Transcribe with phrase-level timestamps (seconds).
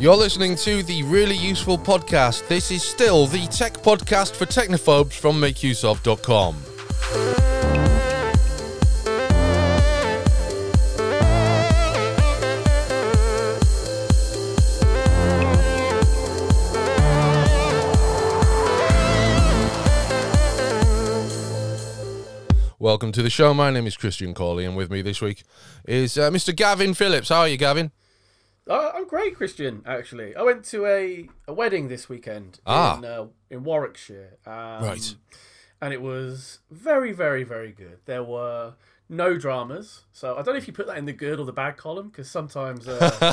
[0.00, 2.48] You're listening to the Really Useful Podcast.
[2.48, 6.56] This is still the tech podcast for technophobes from makeuseof.com.
[22.78, 23.52] Welcome to the show.
[23.52, 25.42] My name is Christian Cawley, and with me this week
[25.86, 26.56] is uh, Mr.
[26.56, 27.28] Gavin Phillips.
[27.28, 27.92] How are you, Gavin?
[28.70, 29.82] Uh, I'm great, Christian.
[29.84, 32.98] Actually, I went to a, a wedding this weekend Ah.
[32.98, 34.36] in uh, in Warwickshire.
[34.46, 35.14] Um, Right.
[35.82, 37.98] and it was very, very, very good.
[38.06, 38.74] There were
[39.08, 41.52] no dramas, so I don't know if you put that in the good or the
[41.52, 43.32] bad column because sometimes uh,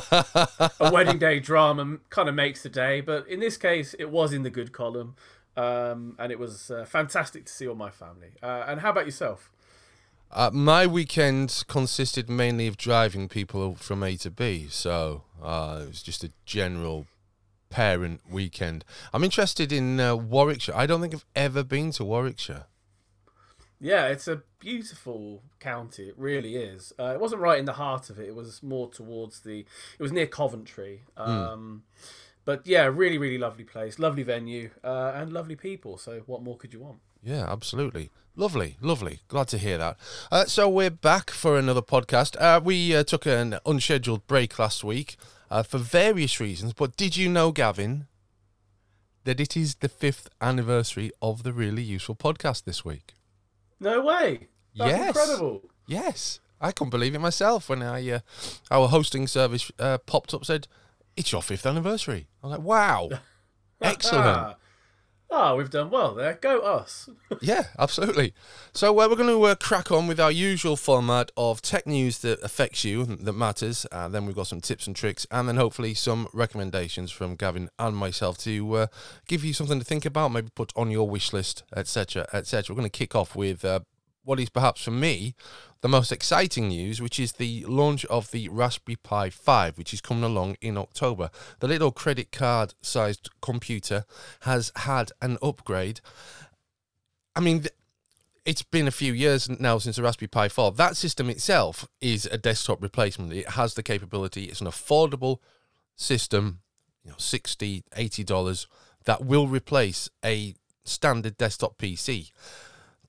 [0.79, 2.99] a wedding day drama kind of makes the day.
[3.01, 5.15] But in this case, it was in the good column,
[5.55, 8.31] um, and it was uh, fantastic to see all my family.
[8.41, 9.51] Uh, and how about yourself?
[10.31, 15.88] Uh, my weekend consisted mainly of driving people from A to B, so uh, it
[15.88, 17.08] was just a general
[17.69, 18.84] parent weekend.
[19.14, 20.75] I'm interested in uh, Warwickshire.
[20.75, 22.66] I don't think I've ever been to Warwickshire.
[23.80, 26.09] Yeah, it's a beautiful county.
[26.09, 26.94] It really is.
[27.00, 28.28] Uh, it wasn't right in the heart of it.
[28.28, 29.66] It was more towards the.
[30.00, 31.03] It was near Coventry.
[31.16, 31.84] Um,
[32.47, 35.97] But yeah, really, really lovely place, lovely venue, uh, and lovely people.
[35.97, 37.00] So what more could you want?
[37.22, 38.09] Yeah, absolutely.
[38.39, 39.21] Lovely, lovely.
[39.30, 39.97] Glad to hear that.
[40.31, 42.39] Uh, so we're back for another podcast.
[42.39, 45.17] Uh, we uh, took an unscheduled break last week
[45.49, 48.05] uh, for various reasons, but did you know, Gavin,
[49.23, 53.16] that it is the fifth anniversary of the Really Useful podcast this week?
[53.79, 54.49] No way.
[54.77, 55.07] That's Yes.
[55.07, 55.61] incredible.
[55.88, 58.19] Yes, I couldn't believe it myself when I uh,
[58.69, 60.67] our hosting service uh, popped up said
[61.16, 62.27] it's your fifth anniversary.
[62.44, 63.09] I'm like, wow,
[63.81, 64.57] excellent.
[65.30, 66.36] Ah, we've done well there.
[66.36, 67.09] Go us.
[67.42, 68.33] yeah, absolutely.
[68.73, 72.19] So uh, we're going to uh, crack on with our usual format of tech news
[72.19, 73.86] that affects you that matters.
[73.92, 77.69] Uh, then we've got some tips and tricks, and then hopefully some recommendations from Gavin
[77.78, 78.88] and myself to uh,
[79.28, 82.74] give you something to think about, maybe put on your wish list, etc., etc.
[82.74, 83.81] We're going to kick off with uh,
[84.27, 85.33] what is perhaps for me
[85.79, 90.01] the most exciting news, which is the launch of the Raspberry Pi 5, which is
[90.01, 91.29] coming along in October.
[91.59, 94.03] The little credit card sized computer
[94.41, 96.01] has had an upgrade.
[97.38, 97.67] I mean,
[98.43, 100.73] it's been a few years now since the Raspberry Pi 4.
[100.73, 103.31] That system itself is a desktop replacement.
[103.31, 105.38] It has the capability, it's an affordable
[105.95, 106.59] system,
[107.05, 108.65] you know, 60 $80
[109.05, 112.31] that will replace a standard desktop PC.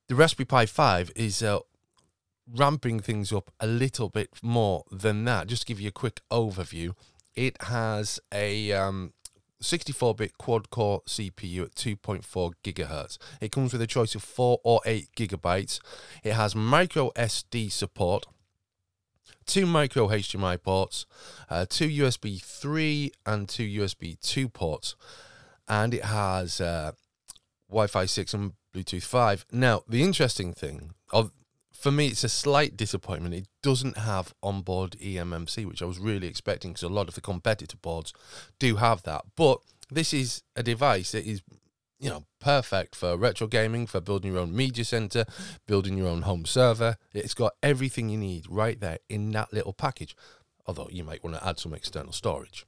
[0.09, 1.59] The Raspberry Pi 5 is uh,
[2.51, 5.49] ramping things up a little bit more than that.
[5.49, 6.95] Just to give you a quick overview,
[7.35, 9.13] it has a um,
[9.63, 13.19] 64-bit quad-core CPU at 2.4 gigahertz.
[13.43, 15.79] It comes with a choice of 4 or 8 gigabytes.
[16.25, 18.25] It has micro SD support,
[19.45, 21.05] two micro HDMI ports,
[21.51, 24.97] uh, two USB 3 and two USB 2 ports,
[25.69, 26.93] and it has uh,
[27.69, 29.47] Wi-Fi 6 and Bluetooth 5.
[29.53, 31.33] Now, the interesting thing, of,
[31.73, 33.35] for me, it's a slight disappointment.
[33.35, 37.21] It doesn't have onboard eMMC, which I was really expecting because a lot of the
[37.21, 38.13] competitor boards
[38.59, 39.23] do have that.
[39.37, 41.43] But this is a device that is,
[41.99, 45.25] you know, perfect for retro gaming, for building your own media center,
[45.67, 46.97] building your own home server.
[47.13, 50.17] It's got everything you need right there in that little package.
[50.67, 52.67] Although you might want to add some external storage.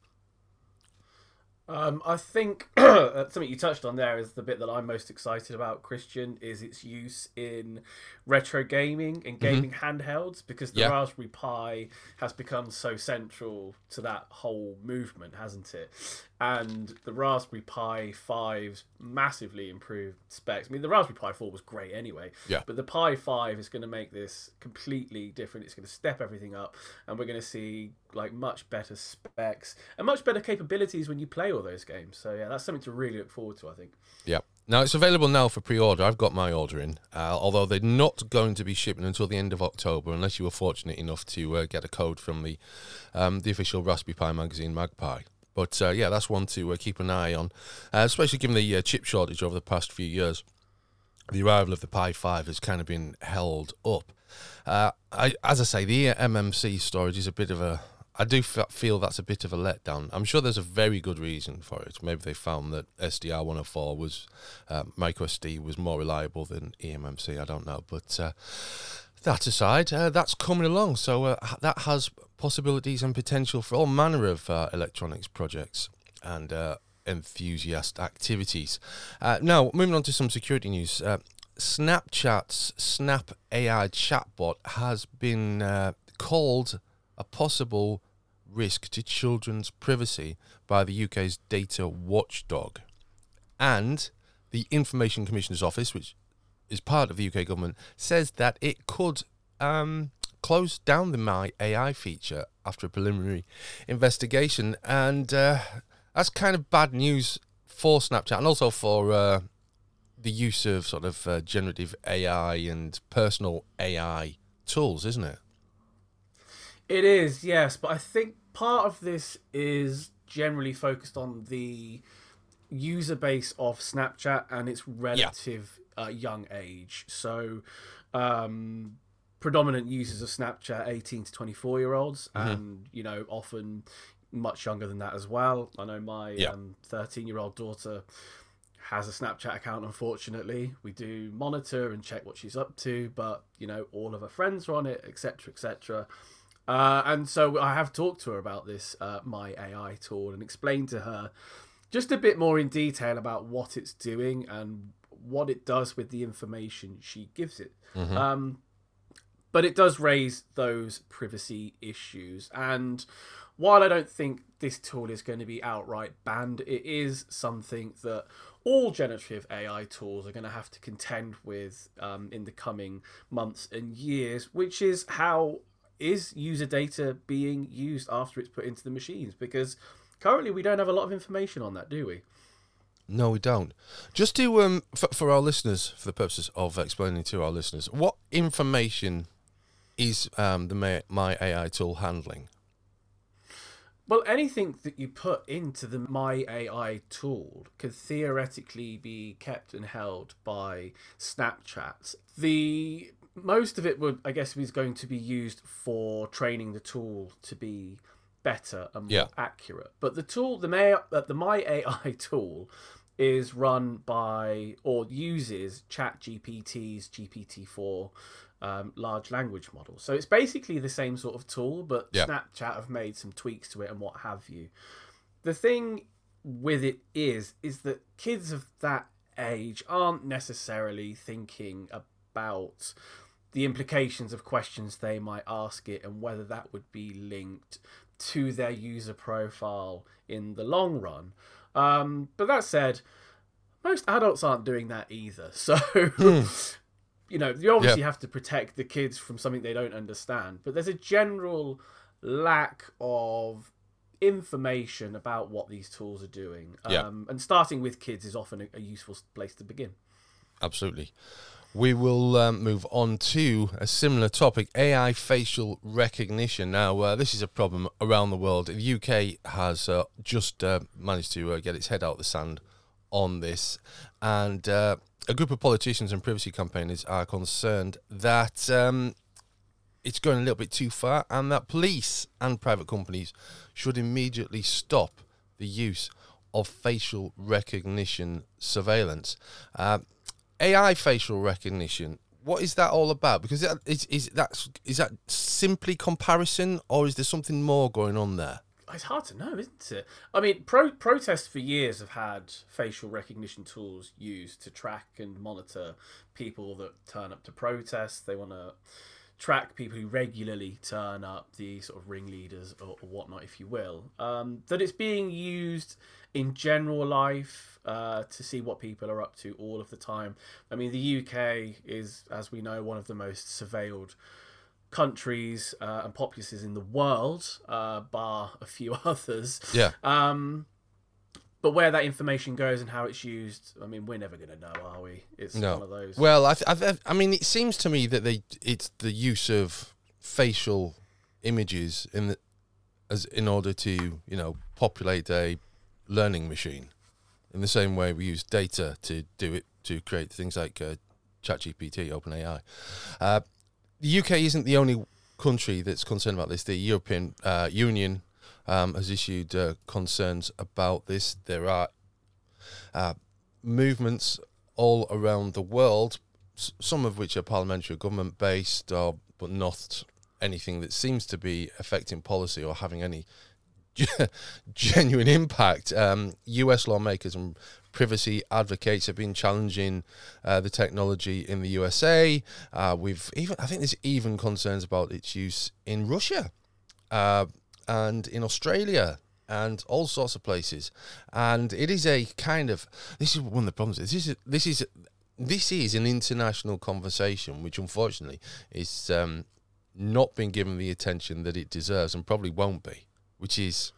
[1.71, 5.55] Um, I think something you touched on there is the bit that I'm most excited
[5.55, 7.81] about, Christian, is its use in
[8.27, 10.89] retro gaming and gaming handhelds because the Yeah.
[10.89, 15.93] Raspberry Pi has become so central to that whole movement, hasn't it?
[16.41, 20.69] And the Raspberry Pi 5's massively improved specs.
[20.69, 22.63] I mean, the Raspberry Pi 4 was great anyway, Yeah.
[22.67, 25.67] but the Pi 5 is going to make this completely different.
[25.67, 29.77] It's going to step everything up, and we're going to see like much better specs
[29.99, 32.17] and much better capabilities when you play all those games.
[32.17, 33.69] So yeah, that's something to really look forward to.
[33.69, 33.93] I think.
[34.25, 34.39] Yeah.
[34.67, 36.05] Now it's available now for pre-order.
[36.05, 39.37] I've got my order in, uh, although they're not going to be shipping until the
[39.37, 42.57] end of October, unless you were fortunate enough to uh, get a code from the
[43.13, 45.25] um, the official Raspberry Pi magazine, MagPi.
[45.55, 47.47] But uh, yeah, that's one to uh, keep an eye on,
[47.93, 50.45] uh, especially given the uh, chip shortage over the past few years.
[51.33, 54.13] The arrival of the Pi 5 has kind of been held up.
[54.67, 57.81] Uh, I, as I say, the MMC storage is a bit of a.
[58.17, 60.11] I do f- feel that's a bit of a letdown.
[60.13, 62.03] I'm sure there's a very good reason for it.
[62.03, 64.27] Maybe they found that SDR 104 was
[64.69, 65.27] uh, micro
[65.63, 67.41] was more reliable than eMMC.
[67.41, 68.21] I don't know, but
[69.23, 70.97] that aside, uh, that's coming along.
[70.97, 75.89] So uh, that has possibilities and potential for all manner of uh, electronics projects
[76.23, 76.77] and uh,
[77.07, 78.81] enthusiast activities.
[79.21, 81.03] Uh, now, moving on to some security news.
[81.03, 81.19] Uh,
[81.59, 86.81] Snapchat's Snap AI chatbot has been called
[87.19, 88.03] a possible
[88.51, 90.37] risk to children's privacy
[90.67, 92.81] by the UK's data watchdog.
[93.59, 94.11] And
[94.53, 96.17] the Information Commissioner's Office, which
[96.71, 99.23] is part of the UK government, says that it could
[99.61, 100.11] um,
[100.43, 103.45] close down the My AI feature after a preliminary
[103.89, 104.77] investigation.
[104.85, 105.59] And uh,
[106.15, 109.41] that's kind of bad news for Snapchat and also for uh,
[110.17, 114.37] the use of sort of uh, generative AI and personal AI
[114.67, 115.39] tools, isn't it?
[116.89, 122.01] It is, yes, but I think part of this is generally focused on the
[122.69, 125.79] user base of Snapchat and its relative.
[126.01, 127.05] Uh, young age.
[127.09, 127.63] So,
[128.15, 128.97] um,
[129.41, 132.49] predominant users of Snapchat 18 to 24 year olds, mm-hmm.
[132.49, 133.85] and you know, often
[134.33, 135.71] much younger than that as well.
[135.79, 136.51] I know my 13 yeah.
[136.51, 138.05] um, year old daughter
[138.91, 140.75] has a Snapchat account, unfortunately.
[140.83, 144.29] We do monitor and check what she's up to, but you know, all of her
[144.29, 145.53] friends are on it, etc.
[145.53, 146.07] etc.
[146.67, 150.43] Uh, and so I have talked to her about this uh, My AI tool and
[150.43, 151.31] explained to her
[151.91, 156.11] just a bit more in detail about what it's doing and what it does with
[156.11, 157.73] the information she gives it.
[157.95, 158.17] Mm-hmm.
[158.17, 158.59] Um,
[159.53, 162.51] but it does raise those privacy issues.
[162.55, 163.05] And
[163.57, 167.95] while I don't think this tool is going to be outright banned, it is something
[168.03, 168.25] that
[168.65, 173.03] all generative AI tools are going to have to contend with um, in the coming
[173.31, 175.61] months and years, which is how
[175.99, 179.35] is user data being used after it's put into the machines?
[179.35, 179.77] Because
[180.21, 182.23] currently we don't have a lot of information on that, do we?
[183.11, 183.75] No, we don't.
[184.15, 187.87] Just to um, for, for our listeners, for the purposes of explaining to our listeners,
[187.91, 189.27] what information
[189.97, 192.49] is um, the My, My AI tool handling?
[194.07, 199.87] Well, anything that you put into the My AI tool could theoretically be kept and
[199.87, 202.15] held by Snapchat.
[202.39, 206.81] The most of it would, I guess, is going to be used for training the
[206.81, 207.99] tool to be
[208.43, 209.27] better and more yeah.
[209.37, 209.93] accurate.
[210.01, 212.71] But the tool, the May, uh, the My AI tool,
[213.19, 218.11] is run by or uses Chat GPT's GPT-4
[218.63, 219.99] um, large language model.
[219.99, 222.27] So it's basically the same sort of tool, but yeah.
[222.27, 224.69] Snapchat have made some tweaks to it and what have you.
[225.43, 226.03] The thing
[226.45, 229.07] with it is, is that kids of that
[229.39, 232.95] age aren't necessarily thinking about
[233.53, 237.79] the implications of questions they might ask it and whether that would be linked
[238.21, 241.33] to their user profile in the long run.
[241.75, 243.01] Um, but that said,
[243.83, 245.51] most adults aren't doing that either.
[245.55, 246.43] So, hmm.
[247.29, 250.61] you know, you obviously have to protect the kids from something they don't understand.
[250.65, 251.81] But there's a general
[252.23, 253.73] lack of
[254.21, 256.77] information about what these tools are doing.
[256.85, 259.95] Um, And starting with kids is often a, a useful place to begin.
[260.63, 261.13] Absolutely.
[261.73, 266.73] We will um, move on to a similar topic AI facial recognition.
[266.73, 268.67] Now, uh, this is a problem around the world.
[268.67, 272.25] The UK has uh, just uh, managed to uh, get its head out of the
[272.25, 272.61] sand
[273.13, 273.79] on this,
[274.21, 274.97] and uh,
[275.29, 279.15] a group of politicians and privacy campaigners are concerned that um,
[280.03, 283.33] it's going a little bit too far and that police and private companies
[283.75, 285.21] should immediately stop
[285.59, 286.11] the use
[286.53, 289.37] of facial recognition surveillance.
[290.61, 292.19] AI facial recognition.
[292.45, 293.43] What is that all about?
[293.43, 298.37] Because is is that is that simply comparison, or is there something more going on
[298.37, 298.61] there?
[298.93, 300.07] It's hard to know, isn't it?
[300.35, 305.39] I mean, pro- protests for years have had facial recognition tools used to track and
[305.39, 305.95] monitor
[306.35, 308.21] people that turn up to protests.
[308.21, 308.73] They want to
[309.39, 313.67] track people who regularly turn up, the sort of ringleaders or, or whatnot, if you
[313.67, 314.11] will.
[314.19, 315.97] Um, that it's being used
[316.35, 320.37] in general life uh, to see what people are up to all of the time.
[320.71, 324.15] I mean, the UK is, as we know, one of the most surveilled
[324.91, 329.61] countries uh, and populaces in the world, uh, bar a few others.
[329.73, 329.93] Yeah.
[330.05, 330.67] Um,
[331.63, 334.57] but where that information goes and how it's used, I mean, we're never going to
[334.57, 335.25] know, are we?
[335.37, 335.75] It's no.
[335.75, 336.17] one of those.
[336.17, 339.95] Well, I, th- I mean, it seems to me that they it's the use of
[340.19, 340.95] facial
[341.43, 342.39] images in the,
[343.11, 345.59] as in order to you know populate a
[346.11, 346.89] learning machine
[347.55, 350.97] in the same way we use data to do it to create things like uh,
[351.43, 352.61] ChatGPT, OpenAI.
[353.21, 353.41] Uh,
[354.01, 355.03] the UK isn't the only
[355.39, 356.65] country that's concerned about this.
[356.65, 358.23] The European uh, Union
[358.67, 361.37] um, has issued uh, concerns about this.
[361.47, 361.89] There are
[362.93, 363.15] uh,
[363.63, 364.39] movements
[364.77, 366.19] all around the world,
[366.59, 370.05] s- some of which are parliamentary government based, or but not
[370.43, 373.25] anything that seems to be affecting policy or having any
[374.75, 375.93] genuine impact.
[375.93, 377.59] Um, US lawmakers and
[377.93, 380.05] privacy advocates have been challenging
[380.45, 382.43] uh, the technology in the USA.
[382.73, 386.51] Uh, we've even, I think, there's even concerns about its use in Russia.
[387.11, 387.47] Uh,
[387.89, 390.93] and in Australia and all sorts of places.
[391.33, 392.87] And it is a kind of
[393.19, 393.99] this is one of the problems.
[393.99, 394.87] This is this is
[395.37, 398.39] this is an international conversation, which unfortunately
[398.71, 399.45] is um,
[399.95, 403.07] not being given the attention that it deserves, and probably won't be.
[403.41, 403.93] Which is,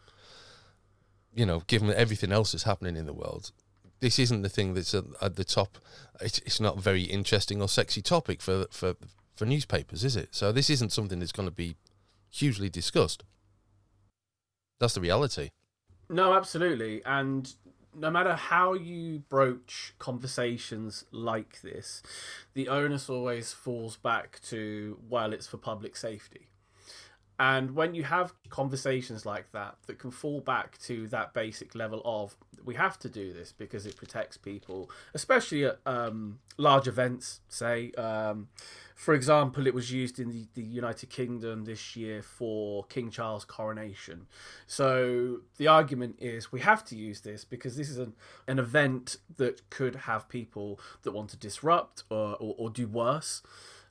[1.34, 3.52] you know, given everything else that's happening in the world,
[4.00, 5.78] this isn't the thing that's at, the top.
[6.20, 8.94] It's, it's not a very interesting or sexy topic for for
[9.36, 10.30] for newspapers, is it?
[10.30, 11.76] So this isn't something that's going to be
[12.30, 13.24] hugely discussed.
[14.80, 15.50] That's the reality.
[16.08, 17.02] No, absolutely.
[17.04, 17.52] And
[17.94, 22.02] no matter how you broach conversations like this,
[22.54, 26.48] the onus always falls back to, well, it's for public safety.
[27.42, 32.00] And when you have conversations like that, that can fall back to that basic level
[32.04, 37.40] of we have to do this because it protects people, especially at um, large events.
[37.48, 38.46] Say, um,
[38.94, 43.44] for example, it was used in the, the United Kingdom this year for King Charles'
[43.44, 44.28] coronation.
[44.68, 48.12] So the argument is we have to use this because this is an,
[48.46, 53.42] an event that could have people that want to disrupt or, or, or do worse.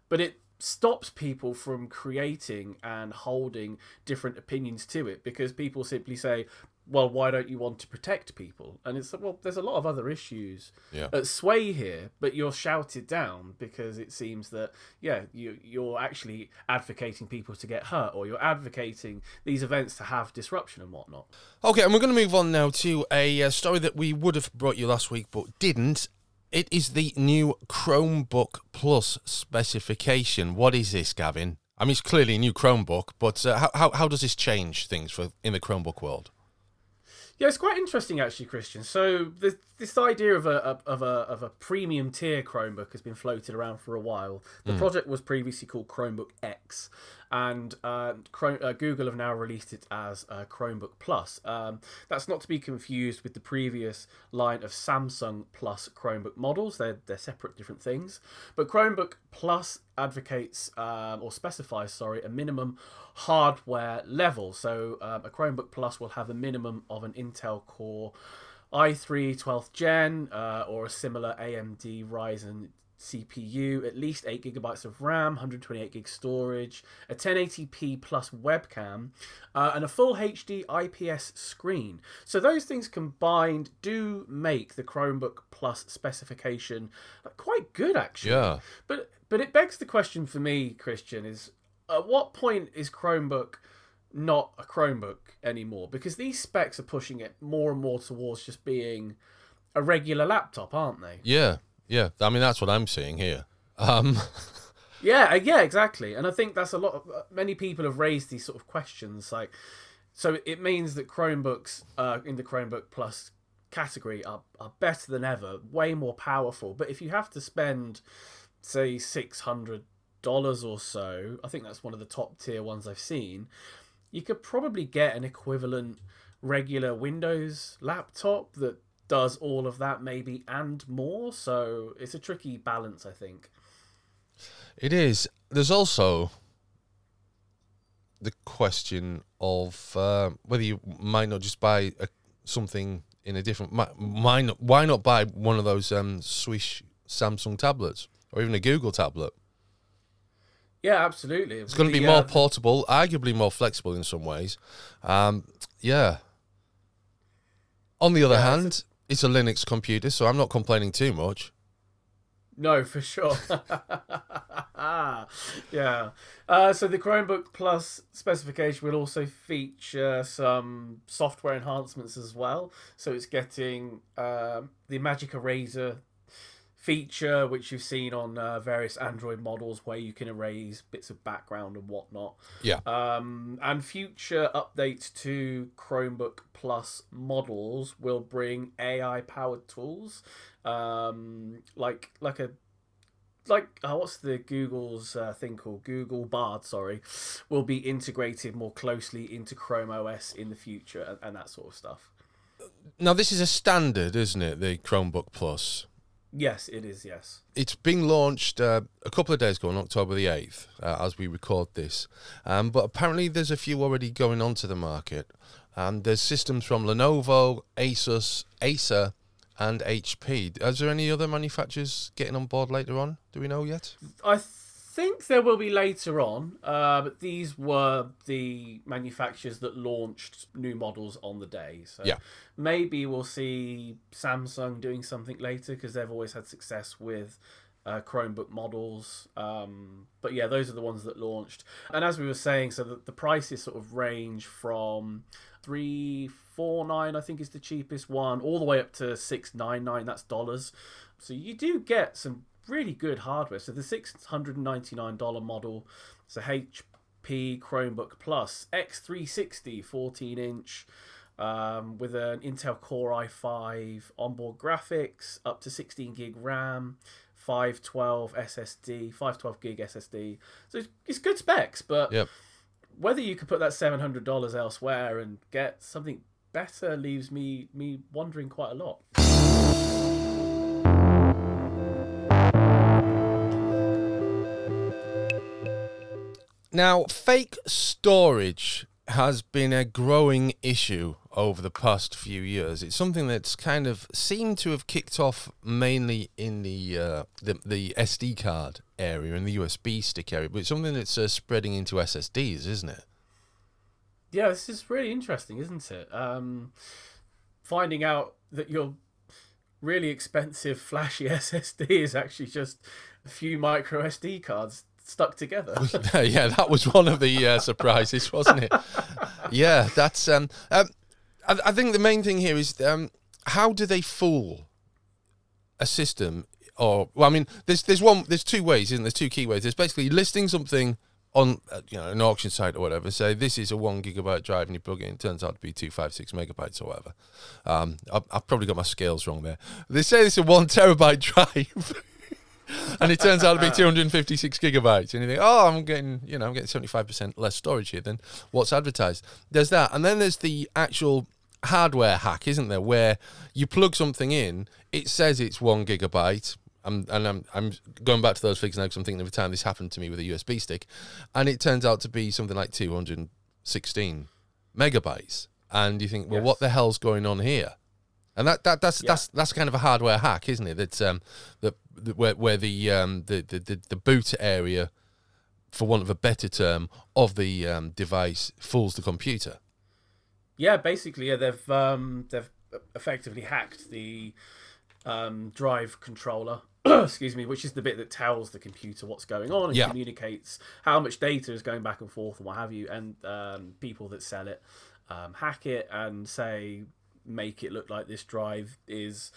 [0.08, 6.16] But it stops people from creating and holding different opinions to it because people simply
[6.16, 6.46] say
[6.88, 9.86] well why don't you want to protect people and it's well there's a lot of
[9.86, 11.08] other issues Yeah.
[11.14, 16.50] at sway here but you're shouted down because it seems that yeah you you're actually
[16.68, 21.28] advocating people to get hurt or you're advocating these events to have disruption and whatnot
[21.64, 24.34] Okay, and we're going to move on now to a uh, story that we would
[24.34, 26.08] have brought you last week but didn't.
[26.52, 30.54] It is the new Chromebook Plus specification.
[30.56, 31.58] What is this, Gavin?
[31.78, 34.88] I mean, it's clearly a new Chromebook, but uh, how, how how does this change
[34.88, 36.30] things for in the Chromebook world?
[37.40, 38.84] Yeah, it's quite interesting actually, Christian.
[38.84, 43.16] So this this idea of a of a of a premium tier Chromebook has been
[43.16, 44.44] floated around for a while.
[44.66, 46.90] The project was previously called Chromebook X,
[47.32, 51.40] and uh, Chrome, uh, Google have now released it as uh, Chromebook Plus.
[51.46, 56.78] Um, that's not to be confused with the previous line of Samsung Plus Chromebook models.
[56.78, 58.20] They're they're separate, different things.
[58.56, 62.78] But Chromebook Plus advocates um, or specifies, sorry, a minimum
[63.14, 64.54] hardware level.
[64.54, 68.14] So um, a Chromebook Plus will have a minimum of an Intel Core
[68.74, 72.70] i3 12th Gen uh, or a similar AMD Ryzen
[73.02, 79.10] CPU, at least 8 gigabytes of RAM, 128 gig storage, a 1080p plus webcam,
[79.56, 82.00] uh, and a full HD IPS screen.
[82.26, 86.92] So those things combined do make the Chromebook Plus specification
[87.38, 88.32] quite good, actually.
[88.32, 88.60] Yeah.
[88.88, 91.52] But but it begs the question for me, Christian, is
[91.90, 93.56] at what point is Chromebook
[94.14, 95.88] not a Chromebook anymore?
[95.90, 99.16] Because these specs are pushing it more and more towards just being
[99.74, 101.20] a regular laptop, aren't they?
[101.24, 101.58] Yeah,
[101.92, 102.10] yeah.
[102.20, 103.46] I mean, that's what I'm seeing here.
[103.78, 104.18] Um,
[105.02, 106.14] Yeah, uh, yeah, exactly.
[106.14, 108.68] And I think that's a lot of uh, many people have raised these sort of
[108.68, 109.52] questions like
[110.14, 113.32] so it means that Chromebooks uh, in the Chromebook Plus
[113.72, 116.74] category are, are better than ever, way more powerful.
[116.74, 118.02] But if you have to spend
[118.62, 119.84] say $600
[120.66, 123.48] or so, I think that's one of the top tier ones I've seen,
[124.12, 126.00] you could probably get an equivalent
[126.42, 128.78] regular Windows laptop that
[129.12, 131.34] does all of that maybe and more.
[131.34, 133.50] So it's a tricky balance, I think.
[134.78, 135.28] It is.
[135.50, 136.32] There's also
[138.22, 142.08] the question of uh, whether you might not just buy a,
[142.46, 143.74] something in a different.
[143.74, 148.94] not, why not buy one of those um, Swish Samsung tablets or even a Google
[148.94, 149.34] tablet?
[150.82, 151.58] Yeah, absolutely.
[151.58, 154.58] It's going to be more uh, portable, arguably more flexible in some ways.
[155.04, 155.44] Um,
[155.82, 156.20] yeah.
[158.00, 161.52] On the other Yeah, hand, it's a Linux computer, so I'm not complaining too much.
[162.56, 163.36] No, for sure.
[164.78, 166.12] yeah.
[166.48, 172.72] Uh, so the Chromebook Plus specification will also feature some software enhancements as well.
[172.96, 175.98] So it's getting um, the Magic Eraser
[176.82, 181.24] feature, which you've seen on uh, various Android models, where you can erase bits of
[181.24, 182.34] background and whatnot.
[182.64, 182.80] Yeah.
[182.88, 190.24] Um, and future updates to Chromebook Plus models will bring AI powered tools,
[190.66, 192.50] um, like like a
[193.48, 197.02] like uh, what's the Google's uh, thing called Google Bard, sorry,
[197.48, 201.68] will be integrated more closely into Chrome OS in the future and, and that sort
[201.68, 202.12] of stuff.
[203.00, 204.60] Now, this is a standard, isn't it?
[204.60, 205.88] The Chromebook Plus.
[206.34, 207.04] Yes, it is.
[207.04, 207.42] Yes.
[207.56, 211.18] It's being launched uh, a couple of days ago on October the 8th, uh, as
[211.18, 212.08] we record this.
[212.46, 215.30] Um, but apparently, there's a few already going onto the market.
[215.76, 219.14] Um, there's systems from Lenovo, Asus, Acer,
[219.60, 220.62] and HP.
[220.62, 223.18] Is there any other manufacturers getting on board later on?
[223.32, 223.96] Do we know yet?
[224.24, 224.40] I
[224.92, 230.76] think there will be later on, uh, but these were the manufacturers that launched new
[230.76, 231.84] models on the day.
[231.86, 232.18] So Yeah.
[232.58, 237.40] maybe we'll see Samsung doing something later because they've always had success with
[237.86, 239.28] uh, Chromebook models.
[239.38, 241.64] Um, but yeah, those are the ones that launched.
[241.94, 245.24] And as we were saying, so the, the prices sort of range from
[245.64, 249.56] three four nine, I think is the cheapest one, all the way up to six
[249.56, 250.06] nine nine.
[250.06, 250.74] That's dollars.
[251.18, 253.60] So you do get some really good hardware.
[253.60, 255.86] So the six hundred and ninety nine dollar model,
[256.26, 260.88] it's a HP Chromebook Plus X360 14 inch.
[261.40, 266.98] Um, with an Intel Core i5 onboard graphics, up to 16 gig RAM,
[267.34, 270.38] 512 SSD, 512 gig SSD.
[270.68, 272.28] So it's, it's good specs, but Yep.
[273.00, 276.22] whether you could put that seven hundred dollars elsewhere and get something
[276.54, 279.00] better leaves me me wondering quite a lot.
[286.74, 292.82] Now, fake storage has been a growing issue over the past few years.
[292.82, 297.60] It's something that's kind of seemed to have kicked off mainly in the uh, the,
[297.66, 301.74] the SD card area and the USB stick area, but it's something that's uh, spreading
[301.74, 303.04] into SSDs, isn't it?
[304.32, 306.08] Yeah, this is really interesting, isn't it?
[306.14, 306.72] Um,
[307.62, 308.94] finding out that your
[309.82, 312.78] really expensive flashy SSD is actually just
[313.26, 315.76] a few micro SD cards stuck together.
[316.24, 318.74] yeah, that was one of the uh, surprises, wasn't it?
[319.52, 320.28] yeah, that's.
[320.28, 320.90] Um, um,
[321.48, 323.12] I, I think the main thing here is um,
[323.48, 324.68] how do they fool
[325.80, 326.48] a system?
[326.78, 329.04] Or well, I mean, there's there's one there's two ways, isn't there?
[329.04, 329.64] There's two key ways.
[329.64, 330.98] There's basically listing something
[331.34, 333.12] on uh, you know an auction site or whatever.
[333.12, 335.14] Say this is a one gigabyte drive, and you plug it in.
[335.16, 337.14] It turns out to be two five six megabytes or whatever.
[337.66, 339.58] Um, I've, I've probably got my scales wrong there.
[339.90, 342.04] They say it's a one terabyte drive.
[343.00, 346.38] And it turns out to be 256 gigabytes and you think oh i'm getting you
[346.38, 348.20] know i'm getting 75% less storage here than
[348.52, 351.28] what's advertised there's that and then there's the actual
[351.66, 353.18] hardware hack isn't there where
[353.54, 358.36] you plug something in it says it's one gigabyte I'm, and I'm, I'm going back
[358.36, 360.20] to those figures now because I'm thinking of a time this happened to me with
[360.20, 360.88] a USB stick,
[361.36, 364.28] and it turns out to be something like 216
[364.76, 365.48] megabytes.
[365.72, 366.46] And you think, well, Yes.
[366.46, 367.76] what the hell's going on here?
[368.36, 369.12] And that, that that's Yeah.
[369.12, 370.76] that's that's kind of a hardware hack, isn't it?
[370.76, 371.22] That um
[371.62, 374.90] that, that where where the um the, the, the, the boot area,
[375.72, 379.58] for want of a better term, of the um, device fools the computer.
[380.58, 382.50] Yeah, basically, yeah, they've um, they've
[382.96, 384.34] effectively hacked the
[385.06, 386.62] um, drive controller.
[386.86, 389.88] excuse me, which is the bit that tells the computer what's going on and Yeah.
[389.88, 392.88] communicates how much data is going back and forth and what have you.
[392.90, 394.62] And um, people that sell it
[395.10, 396.84] um, hack it and say
[397.26, 399.32] make it look like this drive is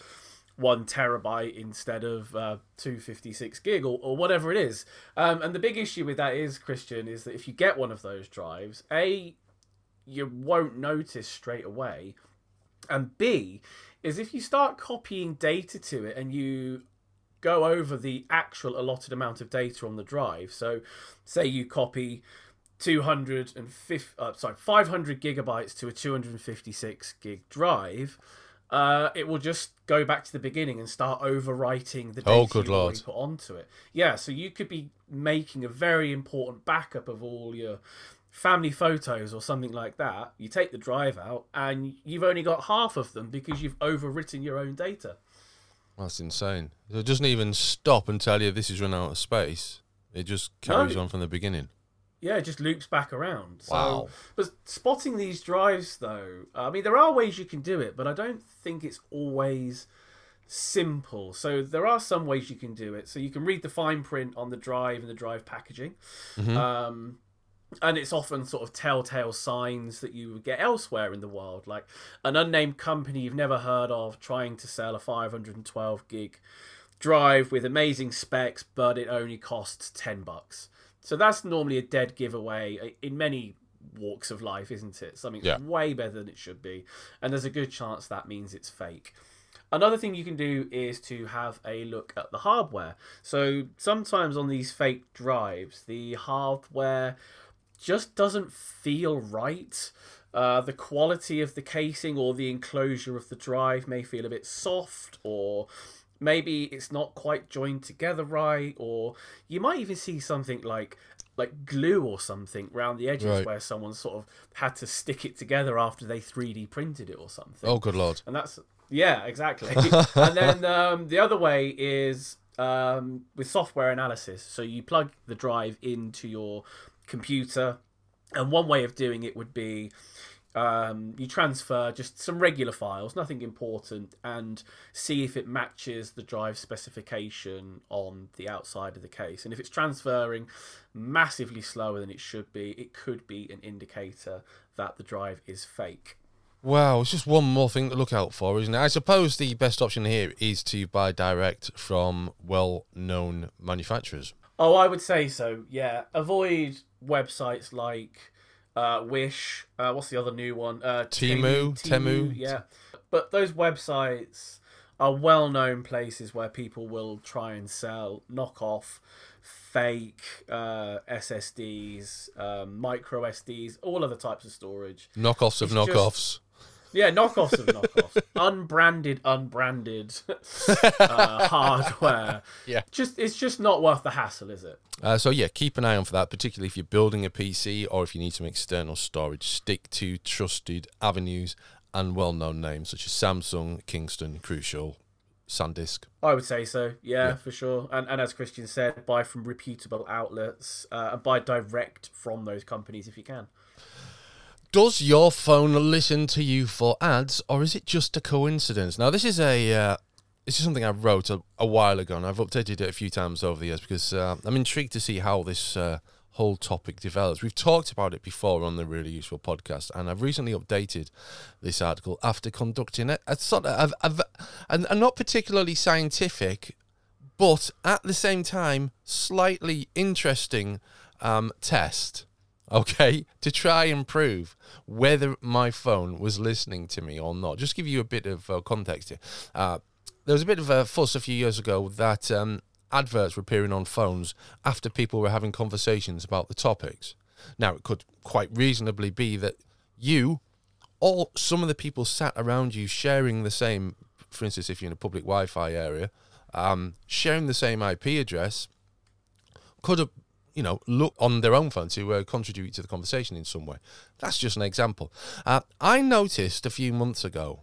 [0.56, 4.84] one terabyte instead of uh, 256 gig or, or whatever it is.
[5.16, 7.90] Um, and the big issue with that is, Christian, is that if you get one
[7.90, 9.34] of those drives, A,
[10.06, 12.14] you won't notice straight away.
[12.88, 13.62] And B,
[14.02, 16.82] is if you start copying data to it and you
[17.44, 20.50] go over the actual allotted amount of data on the drive.
[20.50, 20.80] So,
[21.26, 22.22] say you copy
[22.78, 28.18] 250, uh, sorry, 500 gigabytes to a 256 gig drive.
[28.70, 32.46] Uh, it will just go back to the beginning and start overwriting the data Oh,
[32.46, 33.00] good lord.
[33.04, 33.68] put onto it.
[33.92, 37.78] Yeah, so you could be making a very important backup of all your
[38.30, 40.32] family photos or something like that.
[40.38, 44.42] You take the drive out and you've only got half of them because you've overwritten
[44.42, 45.16] your own data.
[45.96, 46.72] That's insane.
[46.90, 49.82] It doesn't even stop and tell you this is run out of space.
[50.12, 51.02] It just carries No.
[51.02, 51.68] on from the beginning.
[52.24, 53.60] Yeah, it just loops back around.
[53.60, 54.08] So, Wow.
[54.34, 58.06] But spotting these drives, though, I mean, there are ways you can do it, but
[58.06, 59.86] I don't think it's always
[60.46, 61.34] simple.
[61.34, 63.08] So there are some ways you can do it.
[63.08, 65.96] So you can read the fine print on the drive and the drive packaging.
[66.56, 67.18] Um,
[67.82, 71.66] and it's often sort of telltale signs that you would get elsewhere in the world,
[71.66, 71.84] like
[72.24, 76.40] an unnamed company you've never heard of trying to sell a 512 gig
[76.98, 80.70] drive with amazing specs, but it only costs 10 bucks.
[81.04, 83.54] So that's normally a dead giveaway uh, in many
[83.98, 85.18] walks of life, isn't it?
[85.18, 85.58] Something's Yeah.
[85.58, 86.84] way better than it should be.
[87.22, 89.14] And there's a good chance that means it's fake.
[89.70, 92.96] Another thing you can do is to have a look at the hardware.
[93.22, 97.16] So sometimes on these fake drives, the hardware
[97.80, 99.92] just doesn't feel right.
[100.32, 104.30] Uh, the quality of the casing or the enclosure of the drive may feel a
[104.30, 105.68] bit soft, or
[106.24, 109.14] maybe it's not quite joined together right, or
[109.48, 110.96] you might even see something like
[111.36, 113.46] like glue or something around the edges Right.
[113.46, 117.28] where someone sort of had to stick it together after they 3D printed it or
[117.28, 118.22] something Oh, good lord.
[118.26, 118.58] and that's
[118.88, 119.74] yeah exactly
[120.14, 124.40] and then um, the other way is um, with software analysis.
[124.44, 126.62] So you plug the drive into your
[127.08, 127.78] computer,
[128.32, 129.90] and one way of doing it would be
[130.54, 134.62] um, you transfer just some regular files, nothing important, and
[134.92, 139.44] see if it matches the drive specification on the outside of the case.
[139.44, 140.46] And if it's transferring
[140.92, 144.42] massively slower than it should be, it could be an indicator
[144.76, 146.16] that the drive is fake.
[146.62, 148.78] Wow, it's just one more thing to look out for, isn't it?
[148.78, 154.32] I suppose the best option here is to buy direct from well known manufacturers.
[154.58, 156.04] Oh, I would say so, yeah.
[156.14, 158.32] Avoid websites like
[158.76, 159.66] uh, Wish.
[159.78, 160.82] Uh, what's the other new one?
[160.82, 162.32] Uh, Temu, Temu.
[162.34, 162.62] Yeah,
[163.10, 164.60] but those websites
[165.00, 169.00] are well-known places where people will try and sell knockoff,
[169.42, 175.10] fake uh, SSDs, um, micro SDs, all other types of storage.
[175.16, 176.38] Knockoffs of It's just- knockoffs.
[176.94, 180.14] Yeah, knockoffs of knockoffs, unbranded, unbranded
[181.00, 182.42] uh, hardware.
[182.66, 182.82] Yeah.
[182.90, 184.78] just it's just not worth the hassle, is it?
[185.02, 187.86] Uh, so yeah, keep an eye on for that, particularly if you're building a PC
[187.90, 189.46] or if you need some external storage.
[189.46, 191.56] Stick to trusted avenues
[191.92, 194.96] and well-known names such as Samsung, Kingston, Crucial,
[195.48, 196.04] SanDisk.
[196.22, 197.34] I would say so, yeah, Yeah.
[197.36, 197.88] for sure.
[197.92, 202.64] And and as Christian said, buy from reputable outlets uh, and buy direct from those
[202.64, 203.48] companies if you can.
[204.74, 208.98] Does your phone listen to you for ads, or is it just a coincidence?
[208.98, 209.96] Now, this is a uh,
[210.46, 213.08] this is something I wrote a, a while ago, and I've updated it a few
[213.08, 216.98] times over the years because uh, I'm intrigued to see how this uh, whole topic
[216.98, 217.40] develops.
[217.40, 221.10] We've talked about it before on the Really Useful podcast, and I've recently updated
[221.62, 224.24] this article after conducting a, a sort of a,
[224.68, 226.76] a, a not particularly scientific,
[227.36, 230.80] but at the same time slightly interesting
[231.20, 232.26] um, test
[232.74, 237.56] okay, to try and prove whether my phone was listening to me or not.
[237.56, 239.18] Just give you a bit of uh, context here.
[239.54, 239.78] Uh,
[240.26, 242.60] there was a bit of a fuss a few years ago that um,
[242.90, 244.34] adverts were appearing on phones
[244.64, 247.14] after people were having conversations about the topics.
[247.58, 249.54] Now, it could quite reasonably be that
[249.96, 250.40] you
[251.00, 253.94] or some of the people sat around you sharing the same,
[254.30, 256.10] for instance, if you're in a public Wi Fi area,
[256.54, 258.68] um, sharing the same IP address
[259.82, 260.08] could have
[260.54, 263.66] you know, look on their own phone to uh, contribute to the conversation in some
[263.66, 263.76] way.
[264.18, 265.12] That's just an example.
[265.44, 267.60] Uh, I noticed a few months ago,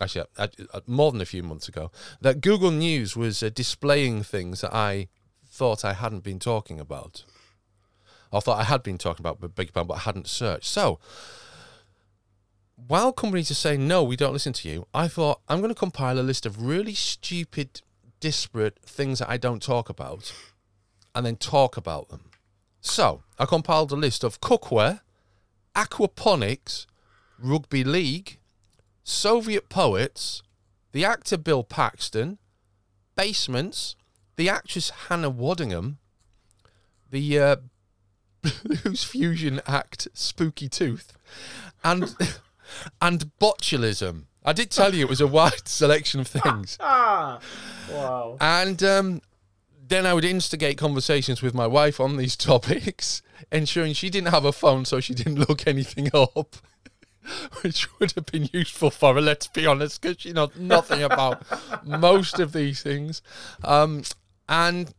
[0.00, 4.22] actually, uh, uh, more than a few months ago, that Google News was uh, displaying
[4.22, 5.08] things that I
[5.46, 7.24] thought I hadn't been talking about.
[8.32, 10.66] I thought I had been talking about, big bang, but I hadn't searched.
[10.66, 10.98] So,
[12.74, 15.78] while companies are saying no, we don't listen to you, I thought I'm going to
[15.78, 17.80] compile a list of really stupid,
[18.20, 20.34] disparate things that I don't talk about
[21.16, 22.30] and then talk about them.
[22.82, 25.00] So, I compiled a list of cookware,
[25.74, 26.86] aquaponics,
[27.38, 28.38] rugby league,
[29.02, 30.42] Soviet poets,
[30.92, 32.38] the actor Bill Paxton,
[33.16, 33.96] basements,
[34.36, 35.96] the actress Hannah Waddingham,
[37.10, 37.56] the uh,
[38.64, 41.16] Blues Fusion act Spooky Tooth,
[41.82, 42.14] and
[43.00, 44.24] and botulism.
[44.44, 46.76] I did tell you it was a wide selection of things.
[46.78, 47.40] Ah,
[47.90, 48.36] wow.
[48.38, 49.22] And um,
[49.88, 53.22] then I would instigate conversations with my wife on these topics,
[53.52, 56.56] ensuring she didn't have a phone so she didn't look anything up,
[57.62, 61.44] which would have been useful for her, let's be honest, because she knows nothing about
[61.86, 63.22] most of these things.
[63.64, 64.02] Um,
[64.48, 64.92] and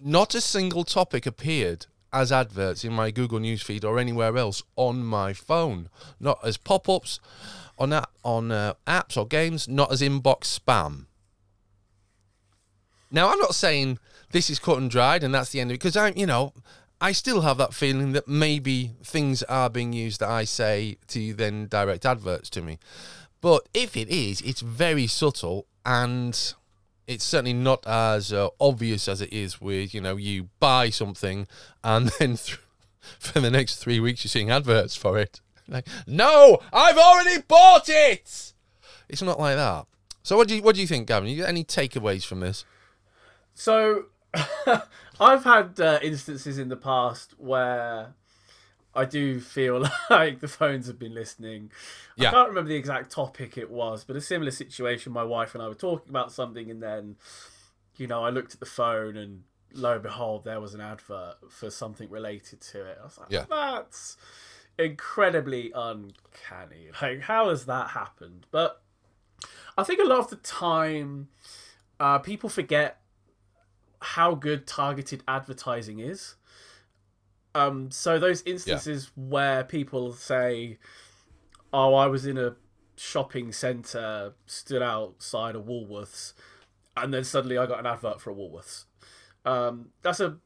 [0.00, 4.62] not a single topic appeared as adverts in my Google News feed or anywhere else
[4.76, 5.88] on my phone,
[6.20, 7.20] not as pop ups.
[7.78, 11.06] On, a- on uh, apps or games, not as inbox spam.
[13.12, 13.98] Now, I'm not saying
[14.30, 16.54] this is cut and dried and that's the end of it because I'm, you know,
[17.00, 21.34] I still have that feeling that maybe things are being used that I say to
[21.34, 22.78] then direct adverts to me.
[23.40, 26.54] But if it is, it's very subtle and
[27.06, 31.46] it's certainly not as uh, obvious as it is with, you know, you buy something
[31.84, 32.58] and then th-
[33.18, 35.40] for the next three weeks you're seeing adverts for it.
[35.68, 38.52] Like, no, I've already bought it.
[39.08, 39.86] It's not like that.
[40.22, 41.28] So what do you what do you think, Gavin?
[41.28, 42.64] You got any takeaways from this?
[43.54, 44.06] So,
[45.20, 48.14] I've had uh, instances in the past where
[48.94, 51.70] I do feel like the phones have been listening.
[52.16, 52.28] Yeah.
[52.28, 55.12] I can't remember the exact topic it was, but a similar situation.
[55.12, 57.16] My wife and I were talking about something, and then,
[57.96, 59.42] you know, I looked at the phone, and
[59.74, 62.98] lo and behold, there was an advert for something related to it.
[63.00, 63.44] I was like, Yeah.
[63.48, 64.16] that's
[64.78, 66.88] incredibly uncanny.
[67.00, 68.46] Like, how has that happened?
[68.50, 68.80] But
[69.76, 71.28] I think a lot of the time,
[72.00, 73.00] uh, people forget
[74.02, 76.34] how good targeted advertising is.
[77.54, 80.78] Um, so those instances where people say,
[81.72, 82.56] "Oh, I was in a
[82.96, 86.32] shopping centre, stood outside a Woolworths,
[86.96, 88.84] and then suddenly I got an advert for a Woolworths.
[89.44, 90.38] Um, that's a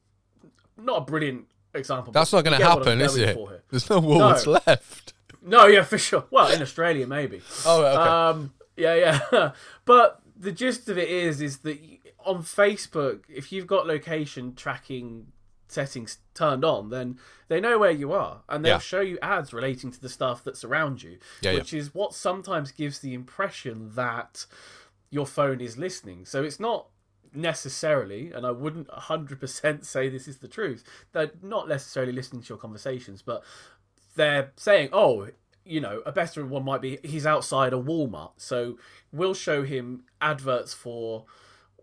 [0.77, 2.13] not a brilliant example.
[2.13, 3.39] That's not going to get what I'm happen, is it?
[3.71, 5.15] There's no Woolworths left.
[5.43, 6.25] No, yeah, for sure.
[6.31, 7.41] Well, in Australia, maybe.
[7.65, 8.11] Oh, okay.
[8.11, 9.53] Um, yeah, yeah.
[9.85, 11.79] but the gist of it is, is that
[12.27, 15.29] on Facebook, if you've got location tracking
[15.69, 18.79] settings turned on, then they know where you are, and they'll Yeah.
[18.79, 21.59] show you ads relating to the stuff that's around you, Yeah, yeah.
[21.59, 24.47] which is what sometimes gives the impression that
[25.11, 26.25] your phone is listening.
[26.25, 26.89] So it's not
[27.33, 32.49] necessarily, and I wouldn't 100% say this is the truth, they're not necessarily listening to
[32.51, 33.43] your conversations, but
[34.15, 35.29] they're saying, oh,
[35.65, 38.79] you know, a better one might be he's outside a Walmart, so
[39.13, 41.25] we'll show him adverts for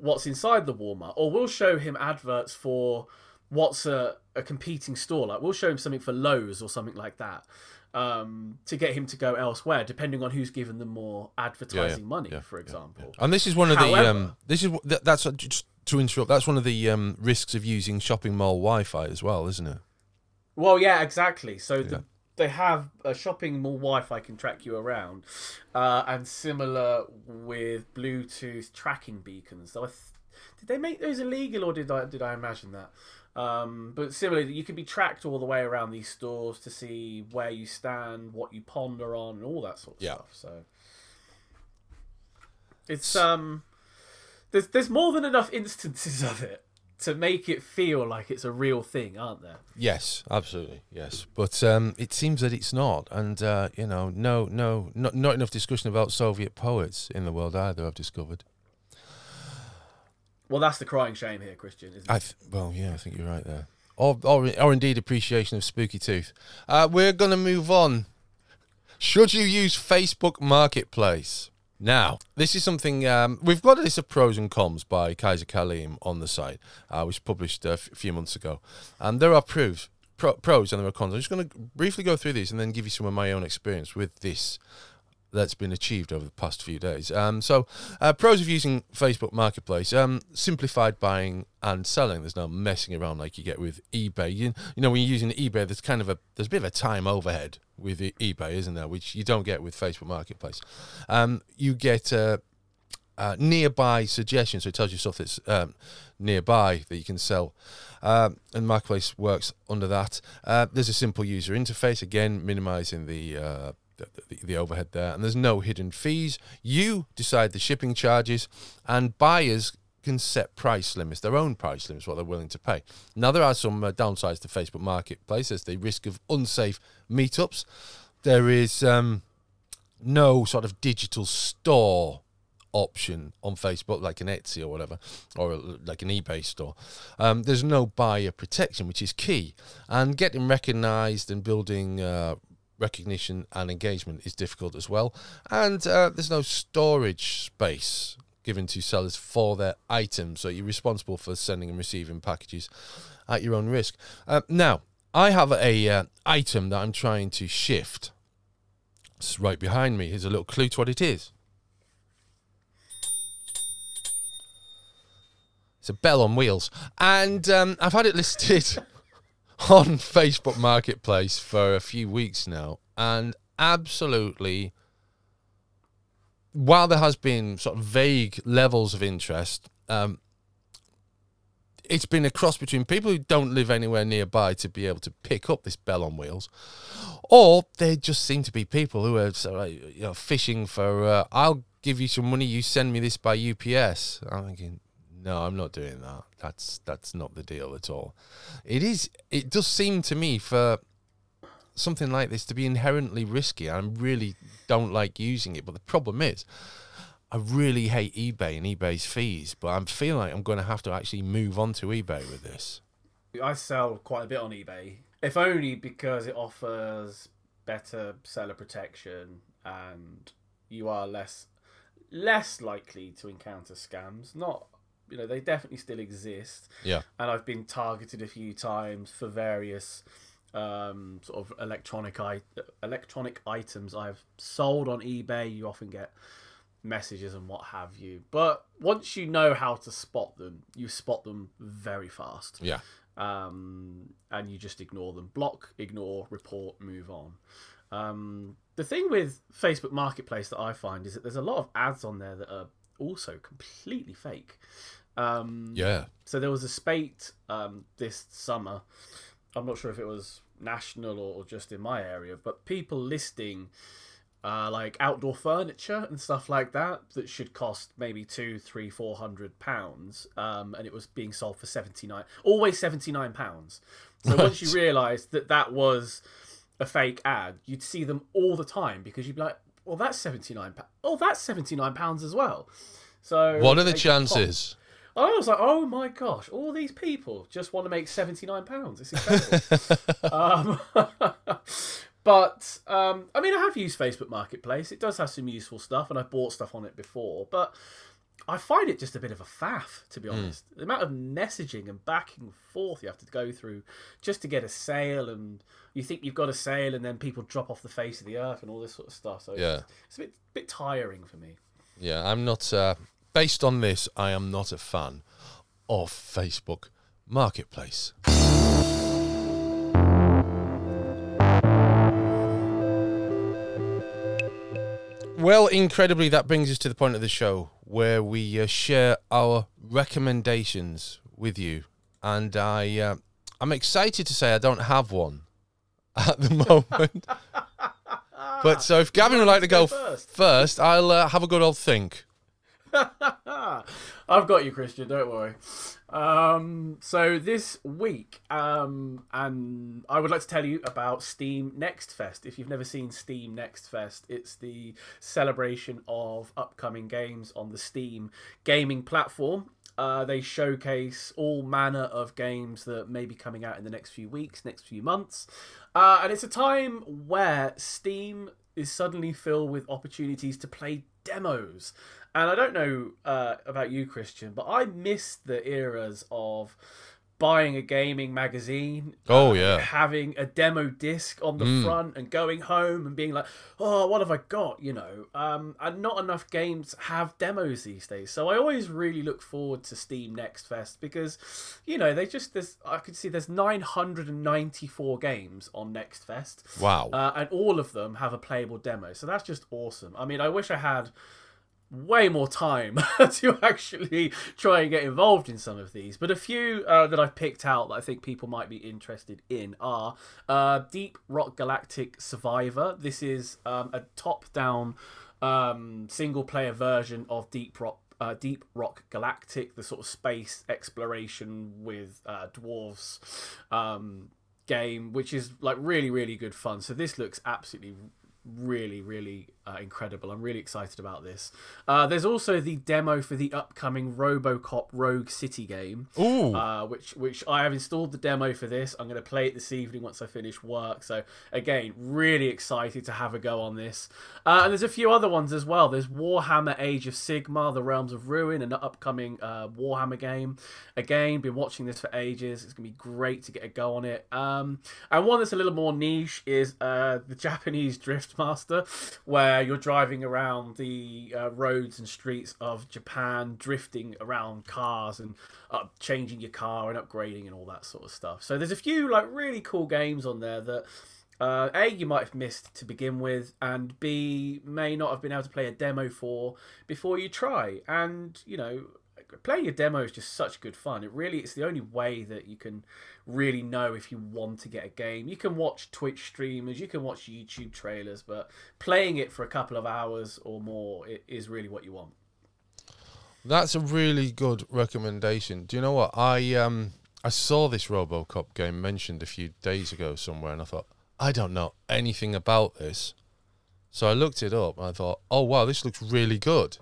[0.04, 3.08] what's inside the Walmart, or we'll show him adverts for
[3.50, 5.28] what's a, a competing store.
[5.28, 7.46] Like we'll show him something for Lowe's or something like that.
[7.96, 12.30] Um, to get him to go elsewhere, depending on who's given them more advertising money,
[12.32, 13.14] yeah, for example.
[13.20, 16.28] And this is one of the However- um, this is that's just to interrupt.
[16.30, 19.78] That's one of the um, risks of using shopping mall Wi-Fi as well, isn't it?
[20.56, 21.60] Well, yeah, exactly.
[21.60, 22.04] So the,
[22.36, 25.24] they have a shopping mall Wi-Fi can track you around,
[25.76, 29.72] uh, and similar with Bluetooth tracking beacons.
[29.74, 29.98] So I th-
[30.60, 32.90] did they make those illegal, or did I did I imagine that?
[33.36, 37.26] Um, but similarly, you can be tracked all the way around these stores to see
[37.32, 40.14] where you stand, what you ponder on, and all that sort of Yeah.
[40.16, 40.28] stuff.
[40.32, 40.66] So
[42.88, 43.64] it's um,
[44.52, 46.63] there's there's more than enough instances of it
[47.04, 49.58] to make it feel like it's a real thing, aren't there?
[49.76, 51.26] Yes, absolutely, yes.
[51.36, 55.36] But um, it seems that it's not, and uh, you know, no, no, not not
[55.36, 57.86] enough discussion about Soviet poets in the world either.
[57.86, 58.44] I've discovered.
[60.50, 61.90] Well, that's the crying shame here, Christian.
[61.90, 62.12] Isn't it?
[62.12, 63.68] I th- well, yeah, I think you're right there.
[63.96, 66.34] Or, or, or indeed appreciation of Spooky Tooth.
[66.68, 68.06] Uh, we're going to move on.
[68.98, 71.50] Should you use Facebook Marketplace?
[71.84, 75.44] Now, this is something um, we've got a list of pros and cons by Kaiser
[75.44, 78.62] Kalim on the site, uh, which published a f- few months ago,
[79.02, 81.14] and there are pros, pro- pros and there are cons.
[81.14, 83.34] I'm just going to briefly go through these and then give you some of my
[83.34, 84.60] own experience with this
[85.34, 87.12] that's been achieved over the past few days.
[87.12, 87.68] Um, so,
[88.00, 92.22] uh, pros of using Facebook Marketplace: um, simplified buying and selling.
[92.22, 94.34] There's no messing around like you get with eBay.
[94.34, 96.64] You, you know, when you're using eBay, there's kind of a there's a bit of
[96.64, 98.88] a time overhead with eBay, isn't there?
[98.88, 100.62] Which you don't get with Facebook Marketplace.
[101.10, 102.38] Um, you get uh,
[103.18, 105.76] uh, nearby suggestions, so it tells you stuff that's um,
[106.20, 107.54] nearby that you can sell.
[108.02, 110.22] Um, and Marketplace works under that.
[110.44, 115.14] Uh, there's a simple user interface, again, minimizing the, uh, the, the the overhead there,
[115.14, 116.38] and there's no hidden fees.
[116.62, 118.48] You decide the shipping charges,
[118.88, 122.84] and buyers can set price limits, their own price limits, what they're willing to pay.
[123.16, 125.50] Now, there are some uh, downsides to Facebook Marketplace.
[125.50, 126.80] There's the risk of unsafe
[127.14, 127.66] meetups.
[128.24, 129.22] There is um,
[130.02, 132.22] no sort of digital store
[132.74, 134.98] option on Facebook, like an Etsy or whatever,
[135.38, 136.76] or like an eBay store.
[137.20, 139.54] Um, there's no buyer protection, which is key,
[139.88, 142.36] and getting recognised and building uh,
[142.80, 145.14] recognition and engagement is difficult as well.
[145.50, 151.18] And uh, there's no storage space given to sellers for their items, so you're responsible
[151.18, 152.70] for sending and receiving packages
[153.30, 153.96] at your own risk.
[154.28, 154.82] Uh, now,
[155.14, 158.12] I have a uh, item that I'm trying to shift.
[159.18, 160.10] It's right behind me.
[160.10, 161.32] Here's a little clue to what it is.
[165.80, 168.66] It's a bell on wheels, and um, I've had it listed
[169.70, 174.72] on Facebook Marketplace for a few weeks now, and absolutely,
[176.54, 180.20] while there has been sort of vague levels of interest, um,
[181.90, 185.12] it's been a cross between people who don't live anywhere nearby to be able to
[185.24, 186.50] pick up this bell on wheels,
[187.24, 189.32] or they just seem to be people who are
[189.68, 191.06] you know fishing for.
[191.06, 192.46] Uh, I'll give you some money.
[192.46, 194.22] You send me this by UPS.
[194.32, 194.80] I'm thinking,
[195.24, 196.24] no, I'm not doing that.
[196.40, 198.16] That's that's not the deal at all.
[198.66, 199.10] It is.
[199.30, 200.80] It does seem to me for
[201.76, 203.70] something like this to be inherently risky.
[203.70, 204.36] I really
[204.68, 205.66] don't like using it.
[205.66, 206.46] But the problem is,
[207.34, 209.56] I really hate eBay and eBay's fees.
[209.60, 212.44] But I'm feeling like I'm going to have to actually move on to eBay with
[212.44, 212.82] this.
[213.42, 217.30] I sell quite a bit on eBay, if only because it offers
[217.66, 220.32] better seller protection and
[220.70, 221.48] you are less
[222.12, 224.36] less likely to encounter scams.
[224.36, 224.68] Not,
[225.10, 227.02] you know, they definitely still exist, Yeah.
[227.18, 230.04] and I've been targeted a few times for various
[230.54, 232.42] um, sort of electronic I-
[232.84, 235.52] electronic items I've sold on eBay.
[235.56, 236.12] You often get
[236.84, 241.24] messages and what have you, but once you know how to spot them, you spot
[241.24, 242.80] them very fast Yeah.
[243.18, 245.30] um, and you just ignore them.
[245.34, 247.34] Block, ignore, report, move on.
[247.92, 251.70] Um, the thing with Facebook Marketplace that I find is that there's a lot of
[251.76, 252.68] ads on there that are
[252.98, 254.58] also completely fake.
[255.16, 256.06] Um, Yeah.
[256.26, 258.82] so there was a spate um, this summer.
[259.56, 263.00] I'm not sure if it was national or, or just in my area, but people
[263.00, 263.70] listing
[264.44, 269.16] uh, like outdoor furniture and stuff like that that should cost maybe two, three, four
[269.16, 273.82] hundred pounds, um, and it was being sold for seventy nine, always seventy nine pounds.
[274.26, 276.22] So once you realised that that was
[276.80, 280.18] a fake ad, you'd see them all the time because you'd be like, "Well, that's
[280.18, 280.90] seventy nine pounds.
[281.04, 282.68] Oh, that's seventy nine pounds as well."
[283.22, 284.76] So What are the chances?
[285.16, 288.66] I was like, oh my gosh, all these people just want to make seventy nine
[288.66, 289.00] pounds.
[289.00, 290.20] It's incredible.
[290.34, 290.80] um,
[292.24, 294.92] but um, I mean, I have used Facebook Marketplace.
[294.92, 297.48] It does have some useful stuff, and I've bought stuff on it before.
[297.52, 297.74] But
[298.48, 300.66] I find it just a bit of a faff, to be honest.
[300.76, 303.84] The amount of messaging and back and forth you have to go through
[304.22, 307.44] just to get a sale, and you think you've got a sale, and then people
[307.44, 309.44] drop off the face of the earth and all this sort of stuff.
[309.44, 309.76] So Yeah.
[309.76, 311.56] it's, it's a bit bit tiring for me.
[312.00, 312.74] Yeah, I'm not.
[312.74, 312.96] Uh,
[313.34, 315.22] based on this, I am not a fan
[315.90, 316.90] of Facebook
[317.28, 318.14] Marketplace.
[325.44, 329.18] Well, incredibly, that brings us to the point of the show where we uh, share
[329.30, 331.84] our recommendations with you,
[332.24, 333.16] and I, uh,
[333.60, 335.42] I'm excited to say I don't have one
[336.16, 337.28] at the moment.
[338.64, 340.30] but so, if Gavin would like to go first.
[340.30, 342.24] first, I'll uh, have a good old think.
[342.94, 345.10] I've got you, Christian.
[345.10, 345.56] Don't worry.
[346.14, 352.14] Um, so this week, um, and I would like to tell you about Steam Next
[352.14, 352.46] Fest.
[352.46, 357.80] If you've never seen Steam Next Fest, it's the celebration of upcoming games on the
[357.80, 358.30] Steam
[358.64, 359.72] gaming platform.
[359.98, 364.12] Uh, they showcase all manner of games that may be coming out in the next
[364.12, 365.48] few weeks, next few months,
[365.96, 371.94] uh, and it's a time where Steam is suddenly filled with opportunities to play demos.
[372.36, 376.76] And I don't know uh, about you, Christian, but I miss the eras of
[377.44, 379.16] buying a gaming magazine.
[379.28, 379.80] Oh, uh, yeah.
[379.80, 383.46] Having a demo disc on the front and going home and being like,
[383.80, 384.82] oh, what have I got?
[384.82, 388.32] You know, um, and not enough games have demos these days.
[388.32, 391.38] So I always really look forward to Steam Next Fest because,
[391.86, 396.64] you know, they just, there's, I could see there's 994 games on Next Fest.
[396.80, 397.10] Wow.
[397.12, 399.12] Uh, and all of them have a playable demo.
[399.12, 400.16] So that's just awesome.
[400.18, 401.10] I mean, I wish I had
[401.94, 402.98] way more time
[403.32, 406.18] to actually try and get involved in some of these.
[406.18, 409.42] But a few uh, that I've picked out that I think people might be interested
[409.50, 410.16] in are
[410.50, 412.96] uh, Deep Rock Galactic Survivor.
[412.98, 414.96] This is um, a top down
[415.42, 418.00] um, single player version of Deep Rock.
[418.22, 423.20] Uh, Deep Rock Galactic, the sort of space exploration with uh, dwarves
[423.70, 424.30] um,
[424.66, 426.80] game, which is like really, really good fun.
[426.80, 427.96] So this looks absolutely
[428.46, 430.32] really really uh, incredible.
[430.32, 431.52] I'm really excited about this.
[431.88, 436.54] Uh, there's also the demo for the upcoming robocop rogue city game Ooh.
[436.56, 438.96] uh, which which i have installed the demo for this.
[439.00, 441.04] I'm going to play it this evening once i finish work.
[441.04, 444.10] So again really excited to have a go on this.
[444.46, 445.88] Uh, and there's a few other ones as well.
[445.88, 450.58] There's warhammer age of Sigmar the realms of ruin an upcoming uh, warhammer game.
[450.98, 452.64] Again been watching this for ages.
[452.64, 454.28] It's going to be great to get a go on it.
[454.32, 458.84] Um, and one that's a little more niche is uh, the japanese drift master
[459.26, 465.36] where you're driving around the uh, roads and streets of japan drifting around cars and
[466.00, 468.44] changing your car and upgrading and all that sort of stuff.
[468.44, 470.84] So there's a few like really cool games on there that
[471.40, 475.32] uh, a you might have missed to begin with and b may not have been
[475.32, 476.56] able to play a demo for
[476.88, 477.82] before you try.
[477.88, 478.84] And you know
[479.42, 482.48] playing a demo is just such good fun it really it's the only way that
[482.48, 482.84] you can
[483.26, 486.88] really know if you want to get a game you can watch twitch streamers you
[486.88, 491.50] can watch youtube trailers but playing it for a couple of hours or more is
[491.50, 492.12] really what you want
[493.46, 495.66] That's a really good recommendation.
[495.66, 496.12] Do you know what?
[496.14, 496.94] I um
[497.26, 500.88] I saw this RoboCop game mentioned a few days ago somewhere and I thought,
[501.20, 503.14] I don't know anything about this.
[503.92, 506.78] So I looked it up and I thought, oh wow, this looks really good.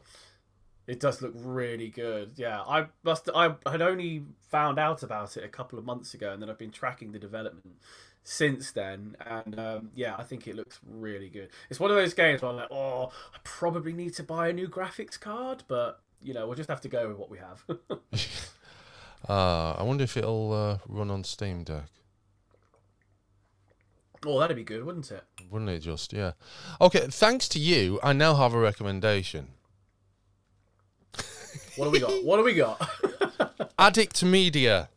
[0.91, 2.33] It does look really good.
[2.35, 3.29] Yeah, I must.
[3.33, 6.57] I had only found out about it a couple of months ago, and then I've
[6.57, 7.77] been tracking the development
[8.25, 9.15] since then.
[9.25, 11.47] And um, yeah, I think it looks really good.
[11.69, 14.53] It's one of those games where I'm like, oh, I probably need to buy a
[14.53, 17.63] new graphics card, but you know, we'll just have to go with what we have.
[19.29, 21.85] Uh, I wonder if it'll uh, run on Steam Deck.
[24.25, 25.23] oh, that'd be good, wouldn't it?
[25.47, 26.11] Wouldn't it just?
[26.11, 26.31] Yeah.
[26.81, 29.49] Okay, thanks to you, I now have a recommendation.
[31.75, 32.23] What do we got?
[32.23, 32.81] what do we got?
[33.79, 34.89] Addict Media.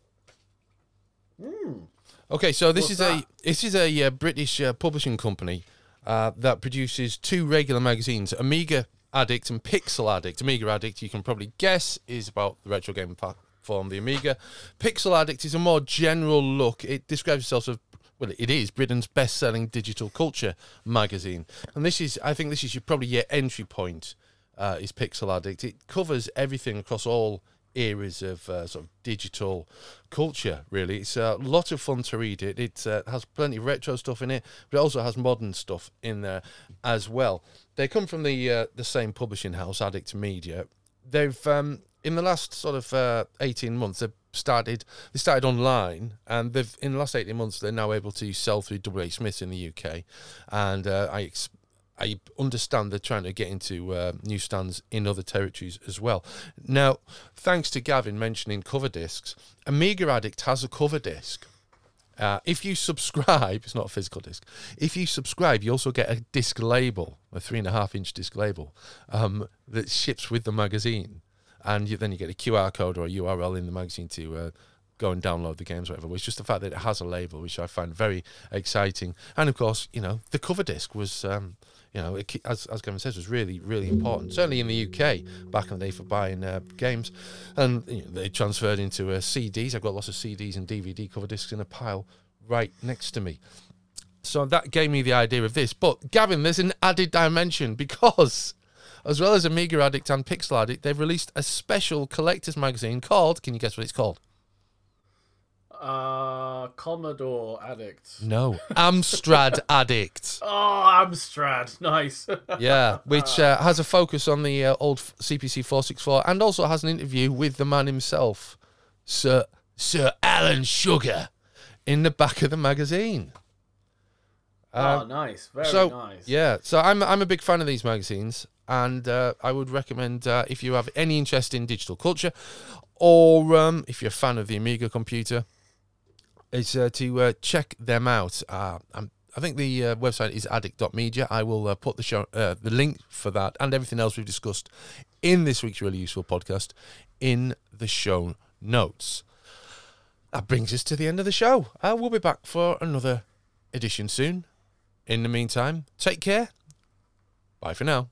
[2.30, 3.22] Okay, so this What's is that?
[3.22, 5.62] a this is a uh, British uh, publishing company
[6.07, 10.40] uh, that produces two regular magazines, Amiga Addict and Pixel Addict.
[10.40, 14.36] Amiga Addict, you can probably guess, is about the retro game platform, the Amiga.
[14.78, 16.84] Pixel Addict is a more general look.
[16.84, 17.78] It describes itself as
[18.18, 22.74] well, it is Britain's best-selling digital culture magazine, and this is, I think, this is
[22.74, 24.14] your, probably your entry point.
[24.57, 25.64] Uh, is Pixel Addict?
[25.64, 27.42] It covers everything across all
[27.74, 29.68] eras of uh, sort of digital
[30.11, 30.64] culture.
[30.70, 32.42] Really, it's a lot of fun to read.
[32.42, 35.55] It it uh, has plenty of retro stuff in it, but it also has modern
[35.55, 36.42] stuff in there
[36.82, 37.42] as well.
[37.76, 40.66] They come from the uh, the same publishing house, Addict Media.
[41.09, 46.14] They've um, in the last sort of uh, eighteen months they've started they started online
[46.26, 49.40] and they've in the last 18 months they're now able to sell through WH Smith
[49.40, 50.02] in the UK
[50.48, 51.48] and uh, I ex-
[51.99, 56.24] I understand they're trying to get into uh, newsstands in other territories as well.
[56.66, 56.99] Now,
[57.36, 59.36] thanks to Gavin mentioning cover discs,
[59.66, 61.47] Amiga Addict has a cover disc.
[62.18, 64.45] Uh, if you subscribe, it's not a physical disc.
[64.78, 68.12] If you subscribe, you also get a disc label, a three and a half inch
[68.12, 68.74] disc label
[69.09, 71.22] um, that ships with the magazine,
[71.64, 74.36] and you, then you get a QR code or a URL in the magazine to
[74.36, 74.51] uh,
[74.99, 76.12] go and download the games, whatever.
[76.14, 78.22] It's just the fact that it has a label, which I find very
[78.53, 79.14] exciting.
[79.36, 81.24] And of course, you know, the cover disc was.
[81.24, 81.57] Um,
[81.95, 84.34] you know, it, as as Gavin says, was really really important.
[84.34, 87.12] Certainly in the UK back in the day for buying uh, games,
[87.57, 89.74] and you know, they transferred into uh, CDs.
[89.74, 92.07] I've got lots of CDs and DVD cover discs in a pile
[92.47, 93.38] right next to me.
[94.22, 95.72] So that gave me the idea of this.
[95.72, 98.55] But Gavin, there's an added dimension because,
[99.05, 103.42] as well as Amiga Addict and Pixel Addict, they've released a special collector's magazine called.
[103.42, 104.18] Can you guess what it's called?
[105.85, 108.22] Uh, Commodore Addict.
[108.22, 110.39] No, Amstrad Addict.
[110.41, 111.78] Oh, Amstrad.
[111.78, 112.26] Nice.
[112.59, 116.85] yeah, which uh, has a focus on the uh, old CPC 464 and also has
[116.85, 118.57] an interview with the man himself,
[119.05, 119.45] Sir
[119.76, 121.28] Sir Alan Sugar,
[121.85, 123.32] in the back of the magazine.
[124.72, 125.51] oh, nice.
[125.53, 126.26] Very so nice.
[126.26, 130.26] yeah, so I'm I'm a big fan of these magazines, and uh, I would recommend
[130.26, 132.32] uh, if you have any interest in digital culture,
[132.95, 135.45] or um, if you're a fan of the Amiga computer,
[136.55, 138.42] is uh, to uh, check them out.
[138.48, 138.78] Uh,
[139.36, 141.26] I think the uh, website is addict.media.
[141.28, 144.24] I will uh, put the show, uh, the link for that and everything else we've
[144.24, 144.68] discussed
[145.22, 146.72] in this week's really useful podcast
[147.20, 149.24] in the show notes.
[150.32, 151.66] That brings us to the end of the show.
[151.82, 153.22] We'll be back for another
[153.72, 154.46] edition soon.
[155.07, 156.48] In the meantime, take care.
[157.61, 158.09] Bye for now.